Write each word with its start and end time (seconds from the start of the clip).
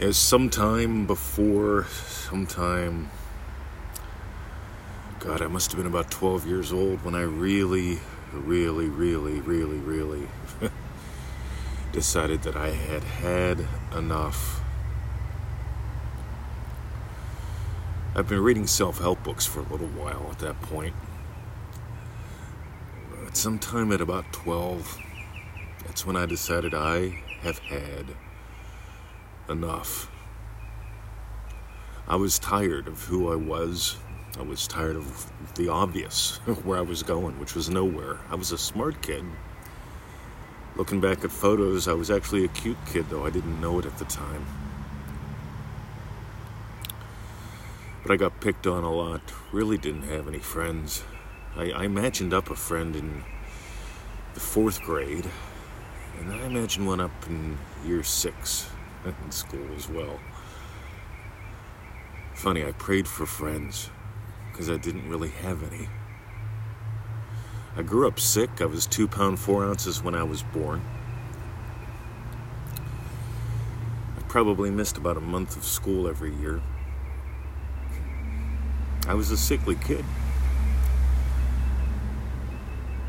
As 0.00 0.16
sometime 0.16 1.06
before, 1.06 1.84
sometime, 1.84 3.10
God, 5.18 5.42
I 5.42 5.46
must 5.46 5.70
have 5.70 5.76
been 5.76 5.86
about 5.86 6.10
12 6.10 6.46
years 6.46 6.72
old 6.72 7.04
when 7.04 7.14
I 7.14 7.20
really, 7.20 7.98
really, 8.32 8.88
really, 8.88 9.40
really, 9.40 9.76
really 9.76 10.26
decided 11.92 12.44
that 12.44 12.56
I 12.56 12.70
had 12.70 13.04
had 13.04 13.66
enough. 13.94 14.62
I've 18.14 18.26
been 18.26 18.40
reading 18.40 18.66
self 18.66 19.00
help 19.00 19.22
books 19.22 19.44
for 19.44 19.60
a 19.60 19.64
little 19.64 19.88
while 19.88 20.28
at 20.30 20.38
that 20.38 20.62
point. 20.62 20.94
But 23.22 23.36
sometime 23.36 23.92
at 23.92 24.00
about 24.00 24.32
12, 24.32 24.98
that's 25.84 26.06
when 26.06 26.16
I 26.16 26.24
decided 26.24 26.72
I 26.72 27.22
have 27.42 27.58
had 27.58 28.06
enough. 29.50 30.10
I 32.08 32.16
was 32.16 32.38
tired 32.38 32.88
of 32.88 33.04
who 33.04 33.32
I 33.32 33.36
was. 33.36 33.96
I 34.38 34.42
was 34.42 34.66
tired 34.66 34.96
of 34.96 35.30
the 35.56 35.68
obvious, 35.68 36.36
where 36.64 36.78
I 36.78 36.82
was 36.82 37.02
going, 37.02 37.38
which 37.38 37.54
was 37.54 37.68
nowhere. 37.68 38.18
I 38.30 38.36
was 38.36 38.52
a 38.52 38.58
smart 38.58 39.02
kid. 39.02 39.24
Looking 40.76 41.00
back 41.00 41.24
at 41.24 41.30
photos, 41.30 41.88
I 41.88 41.92
was 41.92 42.10
actually 42.10 42.44
a 42.44 42.48
cute 42.48 42.78
kid, 42.86 43.06
though 43.10 43.26
I 43.26 43.30
didn't 43.30 43.60
know 43.60 43.78
it 43.78 43.86
at 43.86 43.98
the 43.98 44.04
time. 44.04 44.46
But 48.02 48.12
I 48.12 48.16
got 48.16 48.40
picked 48.40 48.66
on 48.66 48.82
a 48.82 48.92
lot. 48.92 49.20
Really 49.52 49.76
didn't 49.76 50.04
have 50.04 50.26
any 50.26 50.38
friends. 50.38 51.04
I, 51.56 51.70
I 51.70 51.84
imagined 51.84 52.32
up 52.32 52.50
a 52.50 52.56
friend 52.56 52.96
in 52.96 53.24
the 54.34 54.40
fourth 54.40 54.80
grade, 54.82 55.28
and 56.18 56.32
I 56.32 56.44
imagined 56.44 56.86
one 56.86 57.00
up 57.00 57.12
in 57.28 57.58
year 57.84 58.02
six 58.02 58.70
in 59.04 59.30
school 59.30 59.66
as 59.76 59.88
well. 59.88 60.18
Funny, 62.34 62.64
I 62.64 62.72
prayed 62.72 63.06
for 63.06 63.26
friends 63.26 63.90
because 64.50 64.70
I 64.70 64.76
didn't 64.76 65.08
really 65.08 65.30
have 65.30 65.62
any. 65.72 65.88
I 67.76 67.82
grew 67.82 68.06
up 68.06 68.18
sick. 68.18 68.60
I 68.60 68.66
was 68.66 68.86
two 68.86 69.06
pound 69.06 69.38
four 69.38 69.64
ounces 69.64 70.02
when 70.02 70.14
I 70.14 70.22
was 70.22 70.42
born. 70.42 70.82
I 74.18 74.22
probably 74.28 74.70
missed 74.70 74.96
about 74.96 75.16
a 75.16 75.20
month 75.20 75.56
of 75.56 75.64
school 75.64 76.08
every 76.08 76.34
year. 76.34 76.60
I 79.06 79.14
was 79.14 79.30
a 79.30 79.36
sickly 79.36 79.76
kid. 79.76 80.04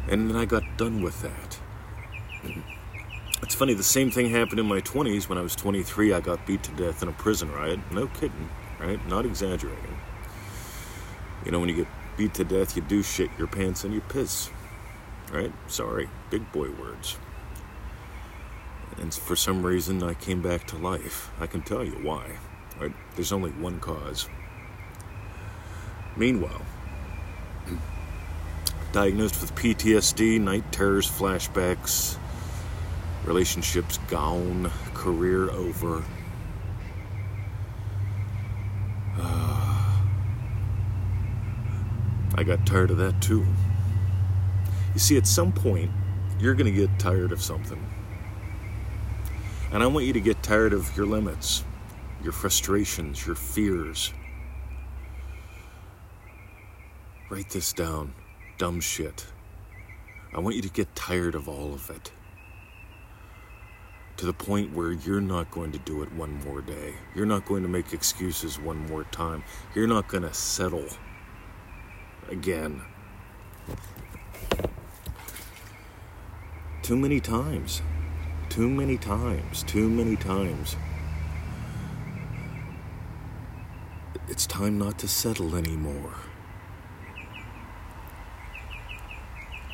And 0.09 0.29
then 0.29 0.35
I 0.35 0.45
got 0.45 0.63
done 0.77 1.01
with 1.01 1.21
that. 1.21 1.59
It's 3.43 3.55
funny, 3.55 3.73
the 3.73 3.83
same 3.83 4.11
thing 4.11 4.29
happened 4.29 4.59
in 4.59 4.67
my 4.67 4.81
20s. 4.81 5.27
When 5.27 5.37
I 5.37 5.41
was 5.41 5.55
23, 5.55 6.13
I 6.13 6.21
got 6.21 6.45
beat 6.45 6.61
to 6.63 6.71
death 6.73 7.01
in 7.01 7.09
a 7.09 7.13
prison 7.13 7.51
riot. 7.51 7.79
No 7.91 8.07
kidding, 8.07 8.49
right? 8.79 9.05
Not 9.07 9.25
exaggerating. 9.25 9.97
You 11.43 11.51
know, 11.51 11.59
when 11.59 11.69
you 11.69 11.75
get 11.75 11.87
beat 12.17 12.35
to 12.35 12.43
death, 12.43 12.75
you 12.75 12.83
do 12.83 13.01
shit 13.01 13.31
your 13.39 13.47
pants 13.47 13.83
and 13.83 13.93
you 13.93 14.01
piss, 14.01 14.51
right? 15.31 15.51
Sorry, 15.67 16.07
big 16.29 16.51
boy 16.51 16.69
words. 16.71 17.17
And 18.97 19.11
for 19.11 19.35
some 19.35 19.65
reason, 19.65 20.03
I 20.03 20.13
came 20.13 20.43
back 20.43 20.67
to 20.67 20.77
life. 20.77 21.31
I 21.39 21.47
can 21.47 21.63
tell 21.63 21.83
you 21.83 21.93
why, 21.93 22.37
right? 22.79 22.93
There's 23.15 23.31
only 23.31 23.49
one 23.51 23.79
cause. 23.79 24.29
Meanwhile, 26.15 26.61
diagnosed 28.91 29.41
with 29.41 29.55
PTSD, 29.55 30.39
night 30.39 30.71
terrors, 30.71 31.09
flashbacks, 31.09 32.17
relationships 33.25 33.99
gone, 34.09 34.71
career 34.93 35.49
over. 35.51 36.03
Ah. 39.17 40.03
I 42.35 42.43
got 42.43 42.65
tired 42.65 42.91
of 42.91 42.97
that 42.97 43.21
too. 43.21 43.45
You 44.93 44.99
see, 44.99 45.17
at 45.17 45.27
some 45.27 45.51
point, 45.51 45.91
you're 46.39 46.55
going 46.55 46.73
to 46.73 46.87
get 46.87 46.97
tired 46.99 47.31
of 47.31 47.41
something. 47.41 47.83
And 49.71 49.83
I 49.83 49.87
want 49.87 50.05
you 50.05 50.13
to 50.13 50.19
get 50.19 50.41
tired 50.43 50.73
of 50.73 50.95
your 50.97 51.05
limits, 51.05 51.63
your 52.23 52.33
frustrations, 52.33 53.25
your 53.25 53.35
fears. 53.35 54.13
Write 57.29 57.49
this 57.49 57.71
down. 57.71 58.13
Dumb 58.57 58.81
shit. 58.81 59.27
I 60.33 60.39
want 60.39 60.55
you 60.55 60.61
to 60.61 60.69
get 60.69 60.93
tired 60.95 61.35
of 61.35 61.47
all 61.47 61.73
of 61.73 61.89
it 61.89 62.11
to 64.21 64.27
the 64.27 64.33
point 64.33 64.71
where 64.71 64.91
you're 64.91 65.19
not 65.19 65.49
going 65.49 65.71
to 65.71 65.79
do 65.79 66.03
it 66.03 66.11
one 66.13 66.31
more 66.45 66.61
day. 66.61 66.93
You're 67.15 67.25
not 67.25 67.43
going 67.43 67.63
to 67.63 67.67
make 67.67 67.91
excuses 67.91 68.59
one 68.59 68.77
more 68.85 69.03
time. 69.05 69.43
You're 69.73 69.87
not 69.87 70.07
going 70.07 70.21
to 70.21 70.31
settle 70.31 70.85
again. 72.29 72.83
Too 76.83 76.95
many 76.95 77.19
times. 77.19 77.81
Too 78.47 78.69
many 78.69 78.95
times. 78.95 79.63
Too 79.63 79.89
many 79.89 80.15
times. 80.15 80.75
It's 84.27 84.45
time 84.45 84.77
not 84.77 84.99
to 84.99 85.07
settle 85.07 85.55
anymore. 85.55 86.13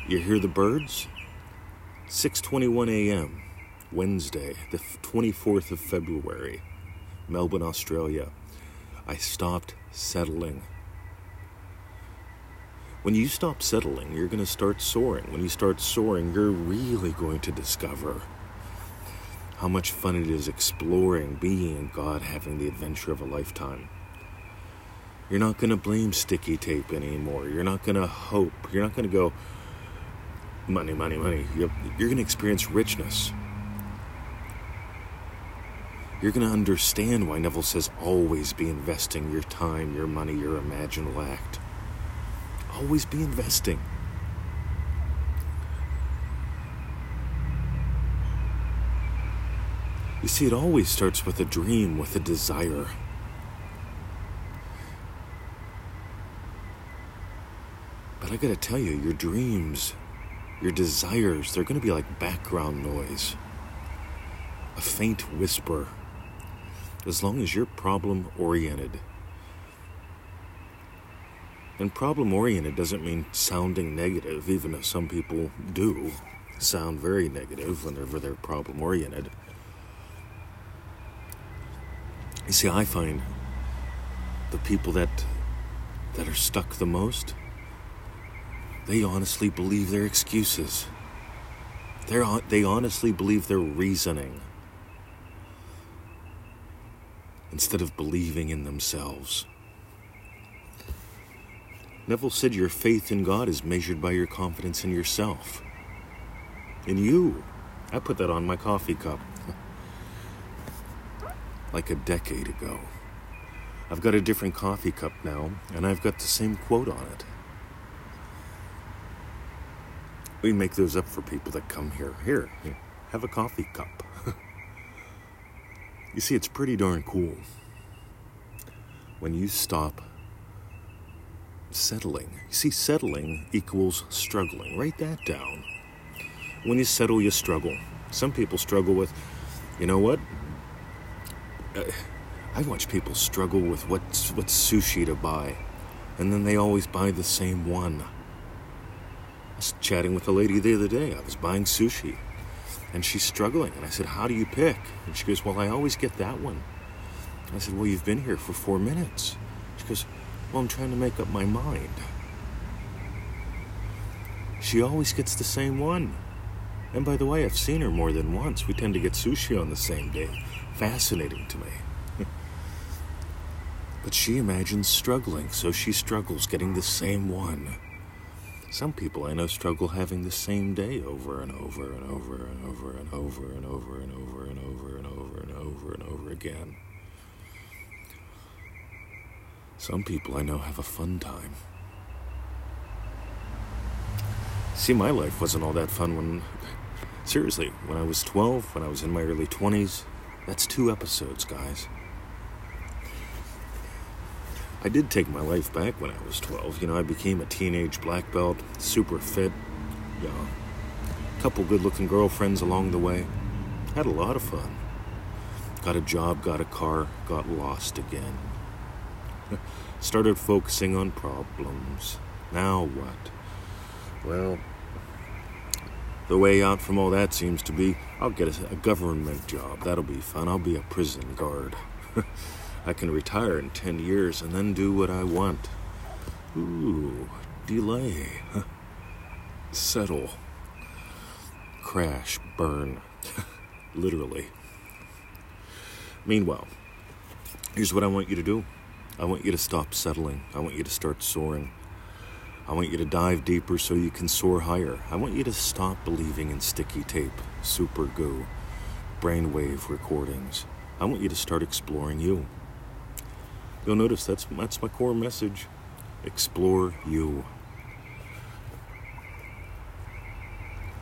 You 0.08 0.20
hear 0.20 0.38
the 0.38 0.48
birds? 0.48 1.06
6:21 2.08 2.88
a.m. 2.88 3.42
Wednesday, 3.90 4.54
the 4.70 4.76
24th 4.76 5.70
of 5.70 5.80
February, 5.80 6.60
Melbourne, 7.26 7.62
Australia. 7.62 8.28
I 9.06 9.16
stopped 9.16 9.74
settling. 9.90 10.62
When 13.00 13.14
you 13.14 13.28
stop 13.28 13.62
settling, 13.62 14.12
you're 14.12 14.26
going 14.26 14.40
to 14.40 14.46
start 14.46 14.82
soaring. 14.82 15.32
When 15.32 15.40
you 15.40 15.48
start 15.48 15.80
soaring, 15.80 16.34
you're 16.34 16.50
really 16.50 17.12
going 17.12 17.40
to 17.40 17.50
discover 17.50 18.20
how 19.56 19.68
much 19.68 19.90
fun 19.90 20.16
it 20.16 20.28
is 20.28 20.48
exploring, 20.48 21.36
being 21.36 21.78
in 21.78 21.90
God, 21.94 22.20
having 22.20 22.58
the 22.58 22.68
adventure 22.68 23.10
of 23.10 23.22
a 23.22 23.24
lifetime. 23.24 23.88
You're 25.30 25.40
not 25.40 25.56
going 25.56 25.70
to 25.70 25.76
blame 25.78 26.12
sticky 26.12 26.58
tape 26.58 26.92
anymore. 26.92 27.48
You're 27.48 27.64
not 27.64 27.84
going 27.84 27.96
to 27.96 28.06
hope. 28.06 28.52
You're 28.70 28.82
not 28.82 28.94
going 28.94 29.08
to 29.08 29.12
go, 29.12 29.32
money, 30.66 30.92
money, 30.92 31.16
money. 31.16 31.46
You're, 31.56 31.72
you're 31.98 32.08
going 32.08 32.16
to 32.16 32.22
experience 32.22 32.70
richness 32.70 33.32
you're 36.20 36.32
going 36.32 36.46
to 36.46 36.52
understand 36.52 37.28
why 37.28 37.38
Neville 37.38 37.62
says 37.62 37.90
always 38.02 38.52
be 38.52 38.68
investing 38.68 39.30
your 39.30 39.42
time, 39.42 39.94
your 39.94 40.08
money, 40.08 40.34
your 40.34 40.60
imaginal 40.60 41.24
act. 41.24 41.60
Always 42.74 43.04
be 43.04 43.22
investing. 43.22 43.78
You 50.22 50.28
see, 50.28 50.46
it 50.46 50.52
always 50.52 50.88
starts 50.88 51.24
with 51.24 51.38
a 51.38 51.44
dream, 51.44 51.98
with 51.98 52.16
a 52.16 52.20
desire. 52.20 52.86
But 58.20 58.32
I 58.32 58.36
gotta 58.36 58.56
tell 58.56 58.78
you, 58.78 58.96
your 58.96 59.12
dreams, 59.12 59.94
your 60.60 60.72
desires, 60.72 61.54
they're 61.54 61.62
gonna 61.62 61.78
be 61.78 61.92
like 61.92 62.18
background 62.18 62.82
noise, 62.82 63.36
a 64.76 64.80
faint 64.80 65.32
whisper 65.38 65.86
as 67.06 67.22
long 67.22 67.40
as 67.40 67.54
you're 67.54 67.66
problem 67.66 68.30
oriented. 68.38 69.00
And 71.78 71.94
problem 71.94 72.34
oriented 72.34 72.74
doesn't 72.74 73.04
mean 73.04 73.26
sounding 73.32 73.94
negative, 73.94 74.48
even 74.50 74.74
if 74.74 74.84
some 74.84 75.08
people 75.08 75.50
do 75.72 76.10
sound 76.58 76.98
very 76.98 77.28
negative 77.28 77.84
whenever 77.84 78.18
they're 78.18 78.34
problem 78.34 78.82
oriented. 78.82 79.30
You 82.46 82.52
see, 82.52 82.68
I 82.68 82.84
find 82.84 83.22
the 84.50 84.58
people 84.58 84.92
that 84.94 85.24
that 86.14 86.26
are 86.26 86.34
stuck 86.34 86.74
the 86.74 86.86
most, 86.86 87.34
they 88.86 89.04
honestly 89.04 89.50
believe 89.50 89.90
their 89.90 90.04
excuses. 90.04 90.86
They're, 92.08 92.24
they 92.48 92.64
honestly 92.64 93.12
believe 93.12 93.46
their 93.46 93.60
reasoning 93.60 94.40
instead 97.52 97.80
of 97.80 97.96
believing 97.96 98.50
in 98.50 98.64
themselves. 98.64 99.46
Neville 102.06 102.30
said 102.30 102.54
your 102.54 102.68
faith 102.68 103.12
in 103.12 103.22
God 103.22 103.48
is 103.48 103.64
measured 103.64 104.00
by 104.00 104.12
your 104.12 104.26
confidence 104.26 104.84
in 104.84 104.92
yourself. 104.92 105.62
In 106.86 106.98
you. 106.98 107.42
I 107.92 107.98
put 107.98 108.18
that 108.18 108.30
on 108.30 108.46
my 108.46 108.56
coffee 108.56 108.94
cup. 108.94 109.20
like 111.72 111.90
a 111.90 111.94
decade 111.94 112.48
ago. 112.48 112.80
I've 113.90 114.00
got 114.00 114.14
a 114.14 114.20
different 114.20 114.54
coffee 114.54 114.92
cup 114.92 115.12
now, 115.24 115.50
and 115.74 115.86
I've 115.86 116.02
got 116.02 116.18
the 116.18 116.26
same 116.26 116.56
quote 116.56 116.88
on 116.88 117.06
it. 117.12 117.24
We 120.42 120.52
make 120.52 120.74
those 120.74 120.96
up 120.96 121.08
for 121.08 121.22
people 121.22 121.50
that 121.52 121.68
come 121.68 121.90
here. 121.92 122.14
Here, 122.24 122.50
here 122.62 122.76
have 123.10 123.24
a 123.24 123.28
coffee 123.28 123.68
cup. 123.72 124.02
You 126.18 126.22
see, 126.22 126.34
it's 126.34 126.48
pretty 126.48 126.74
darn 126.74 127.04
cool 127.04 127.36
when 129.20 129.34
you 129.34 129.46
stop 129.46 130.02
settling. 131.70 132.28
You 132.48 132.54
see, 132.54 132.70
settling 132.70 133.46
equals 133.52 134.02
struggling. 134.08 134.76
Write 134.76 134.98
that 134.98 135.24
down. 135.24 135.62
When 136.64 136.76
you 136.76 136.82
settle, 136.82 137.22
you 137.22 137.30
struggle. 137.30 137.78
Some 138.10 138.32
people 138.32 138.58
struggle 138.58 138.94
with, 138.94 139.12
you 139.78 139.86
know 139.86 140.00
what? 140.00 140.18
Uh, 141.76 141.84
I 142.56 142.62
watch 142.62 142.88
people 142.88 143.14
struggle 143.14 143.60
with 143.60 143.88
what 143.88 144.02
what 144.34 144.46
sushi 144.46 145.06
to 145.06 145.14
buy, 145.14 145.56
and 146.18 146.32
then 146.32 146.42
they 146.42 146.56
always 146.56 146.88
buy 146.88 147.12
the 147.12 147.22
same 147.22 147.64
one. 147.70 148.02
I 148.02 149.56
was 149.56 149.72
chatting 149.80 150.16
with 150.16 150.26
a 150.26 150.32
lady 150.32 150.58
the 150.58 150.74
other 150.74 150.88
day. 150.88 151.14
I 151.14 151.20
was 151.20 151.36
buying 151.36 151.62
sushi, 151.62 152.18
and 152.92 153.04
she's 153.04 153.22
struggling. 153.22 153.72
And 153.76 153.84
I 153.84 153.88
said, 153.88 154.06
"How 154.06 154.28
do 154.28 154.34
you 154.34 154.46
pick?" 154.46 154.78
And 155.06 155.16
she 155.16 155.24
goes, 155.24 155.44
"Well, 155.44 155.58
I 155.58 155.68
always 155.68 155.96
get 155.96 156.16
that 156.18 156.40
one." 156.40 156.62
I 157.54 157.58
said, 157.58 157.74
"Well, 157.74 157.86
you've 157.86 158.04
been 158.04 158.24
here 158.24 158.36
for 158.36 158.52
four 158.52 158.78
minutes." 158.78 159.36
She 159.78 159.84
goes, 159.86 160.04
"Well, 160.52 160.62
I'm 160.62 160.68
trying 160.68 160.90
to 160.90 160.96
make 160.96 161.18
up 161.20 161.28
my 161.28 161.44
mind." 161.44 161.94
She 164.60 164.82
always 164.82 165.12
gets 165.12 165.34
the 165.34 165.44
same 165.44 165.78
one. 165.78 166.14
And 166.92 167.04
by 167.04 167.16
the 167.16 167.26
way, 167.26 167.44
I've 167.44 167.56
seen 167.56 167.80
her 167.80 167.90
more 167.90 168.12
than 168.12 168.34
once. 168.34 168.66
We 168.66 168.74
tend 168.74 168.94
to 168.94 169.00
get 169.00 169.12
sushi 169.12 169.60
on 169.60 169.70
the 169.70 169.76
same 169.76 170.10
day. 170.10 170.44
Fascinating 170.74 171.46
to 171.48 171.58
me. 171.58 171.72
But 174.04 174.14
she 174.14 174.38
imagines 174.38 174.88
struggling, 174.88 175.50
so 175.50 175.70
she 175.70 175.92
struggles 175.92 176.46
getting 176.46 176.72
the 176.72 176.82
same 176.82 177.28
one. 177.28 177.74
Some 178.70 178.92
people 178.92 179.24
I 179.24 179.32
know 179.32 179.46
struggle 179.46 179.88
having 179.88 180.22
the 180.24 180.30
same 180.30 180.74
day 180.74 181.02
over 181.02 181.40
and 181.40 181.50
over 181.52 181.90
and 181.90 182.04
over 182.10 182.44
and 182.44 182.64
over 182.64 182.96
and 182.96 183.14
over 183.14 183.50
and 183.50 183.64
over 183.64 184.00
and 184.00 184.12
over 184.12 184.44
and 184.44 184.58
over 184.58 184.96
and 184.98 185.06
over 185.06 185.40
and 185.40 185.52
over 185.52 185.92
and 185.94 186.02
over 186.02 186.30
again. 186.30 186.76
Some 189.78 190.04
people 190.04 190.36
I 190.36 190.42
know 190.42 190.58
have 190.58 190.78
a 190.78 190.82
fun 190.82 191.18
time. 191.18 191.54
See, 194.74 194.92
my 194.92 195.10
life 195.10 195.40
wasn't 195.40 195.64
all 195.64 195.72
that 195.72 195.90
fun 195.90 196.14
when. 196.16 196.42
Seriously, 197.24 197.68
when 197.86 197.98
I 197.98 198.02
was 198.02 198.22
12, 198.22 198.74
when 198.74 198.84
I 198.84 198.88
was 198.88 199.02
in 199.02 199.10
my 199.10 199.22
early 199.22 199.46
20s, 199.46 200.04
that's 200.46 200.66
two 200.66 200.90
episodes, 200.90 201.44
guys. 201.44 201.88
I 204.84 204.88
did 204.88 205.10
take 205.10 205.28
my 205.28 205.40
life 205.40 205.72
back 205.72 206.00
when 206.00 206.10
I 206.10 206.22
was 206.24 206.38
12. 206.38 206.80
You 206.80 206.88
know, 206.88 206.96
I 206.96 207.02
became 207.02 207.40
a 207.40 207.46
teenage 207.46 208.00
black 208.00 208.30
belt, 208.32 208.58
super 208.78 209.18
fit, 209.18 209.52
you 210.22 210.28
know, 210.28 210.48
a 211.36 211.42
couple 211.42 211.64
good 211.64 211.82
looking 211.82 212.06
girlfriends 212.06 212.60
along 212.60 212.92
the 212.92 212.98
way. 212.98 213.26
Had 213.96 214.06
a 214.06 214.10
lot 214.10 214.36
of 214.36 214.42
fun. 214.42 214.76
Got 215.82 215.96
a 215.96 216.00
job, 216.00 216.42
got 216.42 216.60
a 216.60 216.64
car, 216.64 217.08
got 217.26 217.48
lost 217.48 217.98
again. 217.98 218.38
Started 220.00 220.38
focusing 220.38 220.96
on 220.96 221.10
problems. 221.10 222.18
Now 222.52 222.84
what? 222.84 223.30
Well, 224.24 224.58
the 226.28 226.38
way 226.38 226.62
out 226.62 226.80
from 226.80 226.98
all 226.98 227.10
that 227.10 227.34
seems 227.34 227.62
to 227.62 227.72
be 227.72 227.96
I'll 228.20 228.30
get 228.30 228.60
a, 228.60 228.72
a 228.72 228.76
government 228.76 229.46
job. 229.46 229.82
That'll 229.82 230.04
be 230.04 230.14
fun. 230.14 230.48
I'll 230.48 230.58
be 230.58 230.76
a 230.76 230.82
prison 230.82 231.34
guard. 231.34 231.74
I 232.86 232.92
can 232.92 233.10
retire 233.10 233.58
in 233.58 233.70
10 233.70 233.98
years 233.98 234.42
and 234.42 234.52
then 234.52 234.72
do 234.72 234.92
what 234.92 235.10
I 235.10 235.24
want. 235.24 235.68
Ooh, 236.56 237.28
delay. 237.66 238.28
Settle. 239.72 240.30
Crash, 241.82 242.38
burn. 242.56 243.00
Literally. 243.94 244.46
Meanwhile, 246.24 246.66
here's 247.74 247.94
what 247.94 248.04
I 248.04 248.06
want 248.06 248.28
you 248.28 248.36
to 248.36 248.42
do 248.42 248.64
I 249.18 249.24
want 249.24 249.44
you 249.44 249.50
to 249.50 249.58
stop 249.58 249.94
settling. 249.94 250.42
I 250.54 250.60
want 250.60 250.76
you 250.76 250.84
to 250.84 250.90
start 250.90 251.22
soaring. 251.22 251.72
I 252.68 252.74
want 252.74 252.90
you 252.90 252.98
to 252.98 253.04
dive 253.04 253.44
deeper 253.44 253.78
so 253.78 253.94
you 253.94 254.10
can 254.10 254.28
soar 254.28 254.60
higher. 254.60 255.00
I 255.10 255.16
want 255.16 255.34
you 255.34 255.42
to 255.44 255.52
stop 255.52 256.04
believing 256.04 256.50
in 256.50 256.60
sticky 256.60 257.02
tape, 257.02 257.32
super 257.62 258.04
goo, 258.04 258.46
brainwave 259.20 259.88
recordings. 259.88 260.66
I 261.00 261.06
want 261.06 261.22
you 261.22 261.28
to 261.28 261.34
start 261.34 261.62
exploring 261.62 262.20
you. 262.20 262.46
You'll 263.86 263.96
notice 263.96 264.26
that's 264.26 264.46
that's 264.52 264.82
my 264.82 264.88
core 264.88 265.14
message. 265.14 265.66
Explore 266.24 266.94
you. 267.06 267.44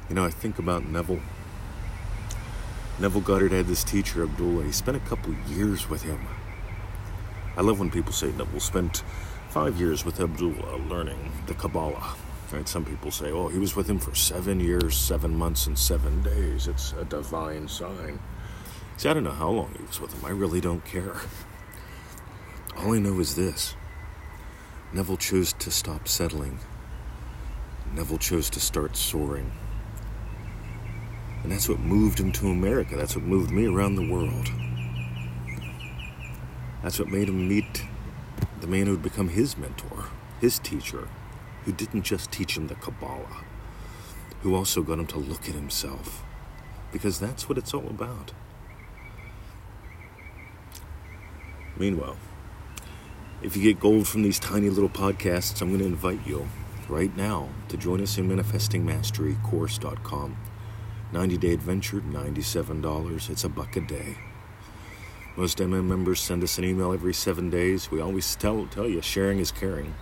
You 0.09 0.15
know, 0.15 0.25
I 0.25 0.31
think 0.31 0.59
about 0.59 0.85
Neville. 0.87 1.21
Neville 3.01 3.21
Goddard 3.23 3.53
had 3.53 3.67
this 3.67 3.83
teacher, 3.83 4.23
Abdullah. 4.23 4.65
He 4.65 4.73
spent 4.73 4.97
a 4.97 5.01
couple 5.01 5.35
years 5.49 5.91
with 5.91 6.03
him. 6.03 6.21
I 7.57 7.63
love 7.63 7.79
when 7.79 7.91
people 7.91 8.13
say 8.13 8.29
Neville 8.33 8.61
spent 8.61 9.03
five 9.49 9.81
years 9.81 10.05
with 10.05 10.21
Abdullah 10.21 10.77
learning 10.89 11.33
the 11.47 11.55
Kabbalah. 11.55 12.15
Right? 12.53 12.69
Some 12.69 12.85
people 12.85 13.11
say, 13.11 13.33
oh, 13.33 13.49
he 13.49 13.59
was 13.59 13.75
with 13.75 13.91
him 13.91 13.99
for 13.99 14.15
seven 14.15 14.61
years, 14.61 14.97
seven 14.97 15.35
months, 15.35 15.67
and 15.67 15.77
seven 15.77 16.23
days. 16.23 16.69
It's 16.69 16.93
a 16.93 17.05
divine 17.05 17.67
sign. 17.67 18.21
See, 18.97 19.09
I 19.09 19.15
don't 19.15 19.25
know 19.25 19.31
how 19.31 19.51
long 19.51 19.75
he 19.77 19.83
was 19.85 20.01
with 20.01 20.13
him. 20.13 20.25
I 20.25 20.31
really 20.31 20.61
don't 20.61 20.85
care. 20.85 21.17
All 22.79 22.93
I 22.93 22.99
know 22.99 23.19
is 23.21 23.35
this 23.35 23.75
Neville 24.93 25.17
chose 25.17 25.55
to 25.55 25.71
stop 25.71 26.07
settling. 26.07 26.59
Neville 27.95 28.19
chose 28.19 28.51
to 28.51 28.61
start 28.61 28.97
soaring. 28.97 29.51
And 31.43 31.51
that's 31.51 31.69
what 31.69 31.81
moved 31.81 32.21
him 32.21 32.33
to 32.33 32.49
America. 32.49 32.97
That's 32.97 33.17
what 33.17 33.25
moved 33.25 33.51
me 33.51 33.67
around 33.67 33.97
the 33.97 34.11
world. 34.11 34.51
That's 36.83 36.99
what 36.99 37.09
made 37.09 37.29
him 37.29 37.49
meet 37.49 37.85
the 38.61 38.67
man 38.67 38.87
who 38.87 38.93
would 38.93 39.03
become 39.03 39.29
his 39.29 39.57
mentor, 39.57 40.07
his 40.41 40.59
teacher, 40.59 41.09
who 41.65 41.73
didn't 41.73 42.03
just 42.03 42.31
teach 42.31 42.57
him 42.57 42.67
the 42.67 42.75
Kabbalah, 42.75 43.45
who 44.43 44.55
also 44.55 44.83
got 44.83 44.99
him 44.99 45.07
to 45.07 45.19
look 45.19 45.49
at 45.49 45.55
himself. 45.55 46.23
Because 46.93 47.19
that's 47.19 47.49
what 47.49 47.59
it's 47.59 47.73
all 47.73 47.87
about. 47.89 48.33
Meanwhile, 51.77 52.17
if 53.47 53.57
you 53.57 53.63
get 53.63 53.79
gold 53.79 54.09
from 54.09 54.23
these 54.23 54.41
tiny 54.41 54.69
little 54.69 54.91
podcasts, 54.91 55.63
I'm 55.63 55.69
going 55.69 55.79
to 55.79 55.87
invite 55.87 56.27
you 56.27 56.49
right 56.89 57.17
now 57.17 57.49
to 57.69 57.77
join 57.77 58.03
us 58.03 58.19
in 58.19 58.29
manifestingmasterycourse.com. 58.29 60.37
90 61.13 61.39
day 61.39 61.53
adventure, 61.53 62.01
$97. 62.01 63.31
It's 63.31 63.45
a 63.45 63.49
buck 63.49 63.77
a 63.77 63.81
day. 63.83 64.19
Most 65.37 65.59
MM 65.59 65.85
members 65.85 66.19
send 66.19 66.43
us 66.43 66.59
an 66.59 66.65
email 66.65 66.93
every 66.93 67.15
seven 67.15 67.49
days. 67.49 67.89
We 67.89 68.01
always 68.01 68.35
tell, 68.35 68.67
tell 68.67 68.89
you 68.89 69.01
sharing 69.01 69.39
is 69.39 69.53
caring. 69.53 69.95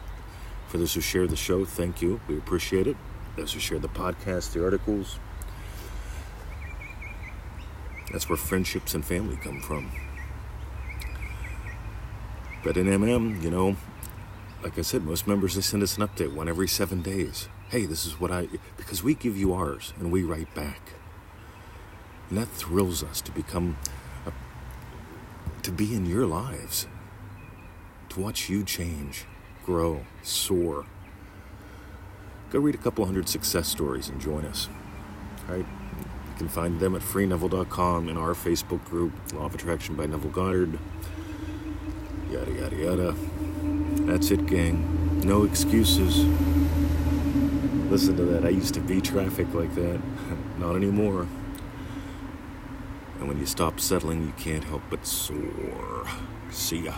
For 0.68 0.78
those 0.78 0.94
who 0.94 1.02
share 1.02 1.26
the 1.26 1.36
show, 1.36 1.66
thank 1.66 2.00
you. 2.00 2.22
We 2.26 2.38
appreciate 2.38 2.86
it. 2.86 2.96
Those 3.36 3.52
who 3.52 3.60
share 3.60 3.78
the 3.78 3.88
podcast, 3.88 4.54
the 4.54 4.64
articles, 4.64 5.18
that's 8.10 8.26
where 8.26 8.38
friendships 8.38 8.94
and 8.94 9.04
family 9.04 9.36
come 9.36 9.60
from. 9.60 9.90
But 12.64 12.78
in 12.78 12.86
MM, 12.86 13.42
you 13.42 13.50
know, 13.50 13.76
like 14.62 14.78
I 14.78 14.82
said, 14.82 15.04
most 15.04 15.26
members 15.26 15.54
they 15.54 15.60
send 15.60 15.82
us 15.82 15.98
an 15.98 16.08
update 16.08 16.32
one 16.32 16.48
every 16.48 16.66
seven 16.66 17.02
days. 17.02 17.48
Hey, 17.68 17.84
this 17.84 18.06
is 18.06 18.18
what 18.18 18.30
I 18.30 18.48
because 18.78 19.04
we 19.04 19.14
give 19.14 19.36
you 19.36 19.52
ours 19.52 19.92
and 20.00 20.10
we 20.10 20.22
write 20.22 20.52
back. 20.54 20.80
And 22.30 22.38
that 22.38 22.48
thrills 22.48 23.04
us 23.04 23.20
to 23.20 23.32
become 23.32 23.76
a, 24.24 24.32
to 25.62 25.70
be 25.70 25.94
in 25.94 26.06
your 26.06 26.24
lives. 26.24 26.88
To 28.08 28.20
watch 28.20 28.48
you 28.48 28.64
change, 28.64 29.26
grow, 29.66 30.06
soar. 30.22 30.86
Go 32.48 32.60
read 32.60 32.74
a 32.74 32.78
couple 32.78 33.04
hundred 33.04 33.28
success 33.28 33.68
stories 33.68 34.08
and 34.08 34.20
join 34.20 34.46
us. 34.46 34.70
All 35.48 35.56
right? 35.56 35.66
You 35.66 36.38
can 36.38 36.48
find 36.48 36.80
them 36.80 36.96
at 36.96 37.02
freeneville.com 37.02 38.08
in 38.08 38.16
our 38.16 38.32
Facebook 38.32 38.82
group, 38.86 39.12
Law 39.34 39.46
of 39.46 39.54
Attraction 39.54 39.96
by 39.96 40.06
Neville 40.06 40.30
Goddard 40.30 40.78
yada 42.34 42.50
yada 42.50 42.76
yada. 42.76 43.14
That's 44.06 44.30
it, 44.32 44.46
gang. 44.46 45.20
No 45.24 45.44
excuses. 45.44 46.24
Listen 47.90 48.16
to 48.16 48.24
that. 48.24 48.44
I 48.44 48.48
used 48.48 48.74
to 48.74 48.80
be 48.80 49.00
traffic 49.00 49.54
like 49.54 49.74
that. 49.76 50.00
Not 50.58 50.74
anymore. 50.74 51.28
And 53.18 53.28
when 53.28 53.38
you 53.38 53.46
stop 53.46 53.78
settling, 53.78 54.22
you 54.22 54.32
can't 54.36 54.64
help 54.64 54.82
but 54.90 55.06
soar. 55.06 56.08
See 56.50 56.80
ya. 56.80 56.94